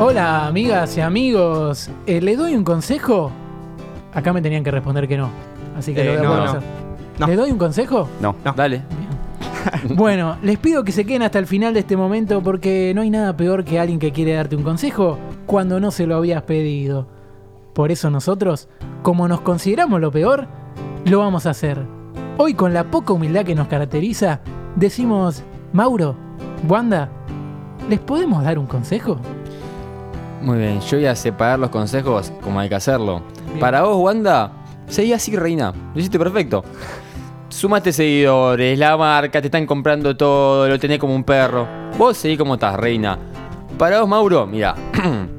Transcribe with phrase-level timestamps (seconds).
[0.00, 1.90] Hola, amigas y amigos.
[2.06, 3.30] Eh, ¿Le doy un consejo?
[4.12, 5.30] Acá me tenían que responder que no.
[5.76, 6.44] Así que Eh, lo voy a no, no.
[6.44, 6.60] hacer.
[7.18, 7.26] No.
[7.28, 8.08] ¿Le doy un consejo?
[8.20, 8.34] No.
[8.56, 8.82] Dale.
[9.94, 13.08] Bueno, les pido que se queden hasta el final de este momento porque no hay
[13.10, 15.16] nada peor que alguien que quiere darte un consejo
[15.46, 17.06] cuando no se lo habías pedido.
[17.72, 18.68] Por eso nosotros,
[19.02, 20.46] como nos consideramos lo peor,
[21.06, 21.80] lo vamos a hacer.
[22.36, 24.40] Hoy con la poca humildad que nos caracteriza,
[24.76, 25.42] decimos,
[25.72, 26.14] Mauro,
[26.68, 27.08] Wanda,
[27.88, 29.18] ¿les podemos dar un consejo?
[30.44, 33.22] Muy bien, yo voy a separar los consejos como hay que hacerlo.
[33.46, 33.60] Bien.
[33.60, 34.52] Para vos, Wanda,
[34.88, 35.72] seguí así, reina.
[35.94, 36.62] Lo hiciste perfecto.
[37.48, 41.66] Sumaste seguidores, la marca, te están comprando todo, lo tenés como un perro.
[41.96, 43.18] Vos seguí como estás, reina.
[43.78, 44.74] Para vos, Mauro, mira.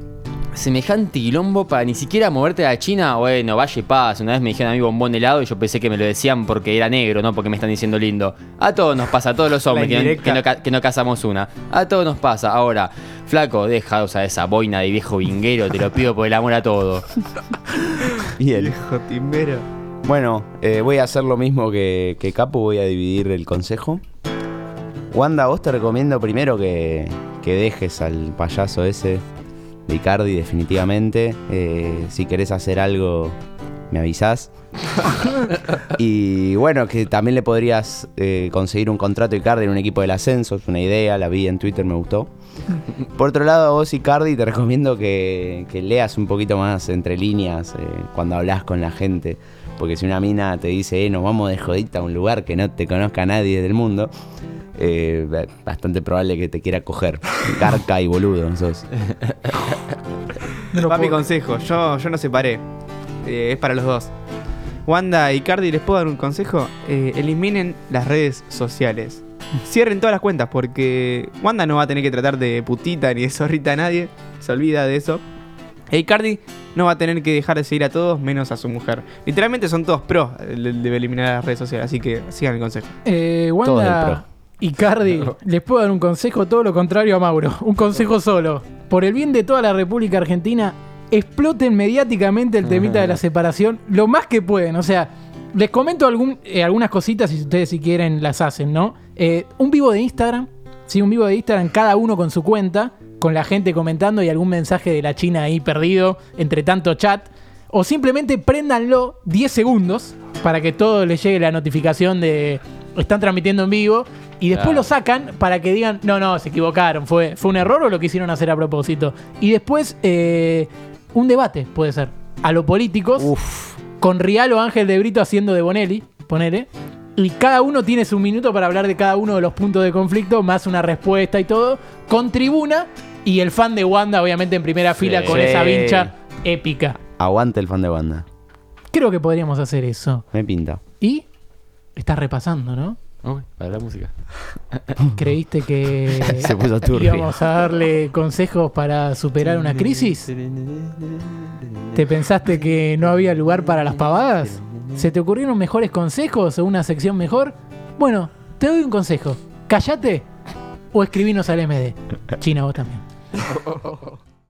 [0.54, 4.20] Semejante quilombo para ni siquiera moverte a China, bueno, vaya y paz.
[4.22, 6.46] Una vez me dijeron a mí bombón helado y yo pensé que me lo decían
[6.46, 8.34] porque era negro, no porque me están diciendo lindo.
[8.58, 11.22] A todos nos pasa, a todos los hombres que no, que no que no casamos
[11.24, 11.46] una.
[11.70, 12.52] A todos nos pasa.
[12.52, 12.90] Ahora,
[13.26, 16.54] flaco, deja de usar esa boina de viejo vinguero, te lo pido por el amor
[16.54, 17.02] a todo.
[18.38, 18.62] Bien.
[18.62, 19.58] Viejo timbero.
[20.06, 24.00] Bueno, eh, voy a hacer lo mismo que, que Capo, voy a dividir el consejo.
[25.14, 27.08] Wanda, vos te recomiendo primero que,
[27.42, 29.18] que dejes al payaso ese
[29.88, 31.34] de Icardi definitivamente.
[31.50, 33.30] Eh, si querés hacer algo,
[33.90, 34.50] me avisás.
[35.98, 40.00] y bueno, que también le podrías eh, conseguir un contrato a Icardi en un equipo
[40.00, 42.28] del ascenso, es una idea, la vi en Twitter, me gustó.
[43.16, 47.16] Por otro lado, a vos Icardi te recomiendo que, que leas un poquito más entre
[47.16, 49.36] líneas eh, cuando hablas con la gente.
[49.78, 52.56] Porque si una mina te dice, eh, nos vamos de jodita a un lugar que
[52.56, 54.10] no te conozca nadie del mundo,
[54.78, 57.20] eh, bastante probable que te quiera coger.
[57.58, 58.84] Carca y boludo, sos.
[60.72, 61.56] No Va mi consejo.
[61.58, 62.60] Yo, yo no separé.
[63.26, 64.10] Eh, es para los dos.
[64.86, 66.68] Wanda y Cardi, ¿les puedo dar un consejo?
[66.88, 69.24] Eh, eliminen las redes sociales.
[69.64, 73.22] Cierren todas las cuentas porque Wanda no va a tener que tratar de putita ni
[73.22, 74.08] de zorrita a nadie.
[74.40, 75.20] Se olvida de eso.
[75.90, 76.40] E Icardi
[76.74, 79.02] no va a tener que dejar de seguir a todos menos a su mujer.
[79.24, 82.86] Literalmente son todos pros de, de eliminar las redes sociales, así que sigan el consejo.
[83.04, 84.26] Eh, Wanda
[84.58, 87.54] y Cardi, les puedo dar un consejo, todo lo contrario a Mauro.
[87.60, 88.62] Un consejo solo.
[88.88, 90.72] Por el bien de toda la República Argentina,
[91.10, 94.76] exploten mediáticamente el temita de la separación lo más que pueden.
[94.76, 95.08] O sea,
[95.54, 98.94] les comento algún, eh, algunas cositas y ustedes si quieren las hacen, ¿no?
[99.14, 100.48] Eh, un vivo de Instagram,
[100.86, 104.28] sí, un vivo de Instagram, cada uno con su cuenta, con la gente comentando y
[104.28, 107.28] algún mensaje de la China ahí perdido entre tanto chat.
[107.68, 112.60] O simplemente préndanlo 10 segundos para que todo les llegue la notificación de
[112.96, 114.04] están transmitiendo en vivo
[114.40, 114.76] y después Claro.
[114.76, 117.98] lo sacan para que digan, no, no, se equivocaron, fue, fue un error o lo
[117.98, 119.14] quisieron hacer a propósito.
[119.40, 120.68] Y después eh,
[121.16, 122.10] un debate puede ser
[122.42, 123.74] a los políticos Uf.
[124.00, 126.68] con Rial o Ángel de Brito haciendo de Bonelli, ponele.
[127.16, 129.90] Y cada uno tiene su minuto para hablar de cada uno de los puntos de
[129.90, 132.86] conflicto, más una respuesta y todo, con tribuna
[133.24, 136.12] y el fan de Wanda, obviamente, en primera fila con esa vincha
[136.44, 137.00] épica.
[137.16, 138.26] Aguante el fan de banda.
[138.92, 140.26] Creo que podríamos hacer eso.
[140.34, 140.82] Me pinta.
[141.00, 141.24] Y
[141.94, 142.98] estás repasando, ¿no?
[143.24, 144.10] Uy, para la música.
[145.16, 147.14] ¿Creíste que Se puso turbio.
[147.14, 150.32] íbamos a darle consejos para superar una crisis?
[151.94, 154.60] ¿Te pensaste que no había lugar para las pavadas?
[154.96, 157.54] ¿Se te ocurrieron mejores consejos o una sección mejor?
[157.98, 159.36] Bueno, te doy un consejo.
[159.66, 160.22] Cállate
[160.92, 161.94] o escribinos al MD.
[162.38, 163.00] China, vos también.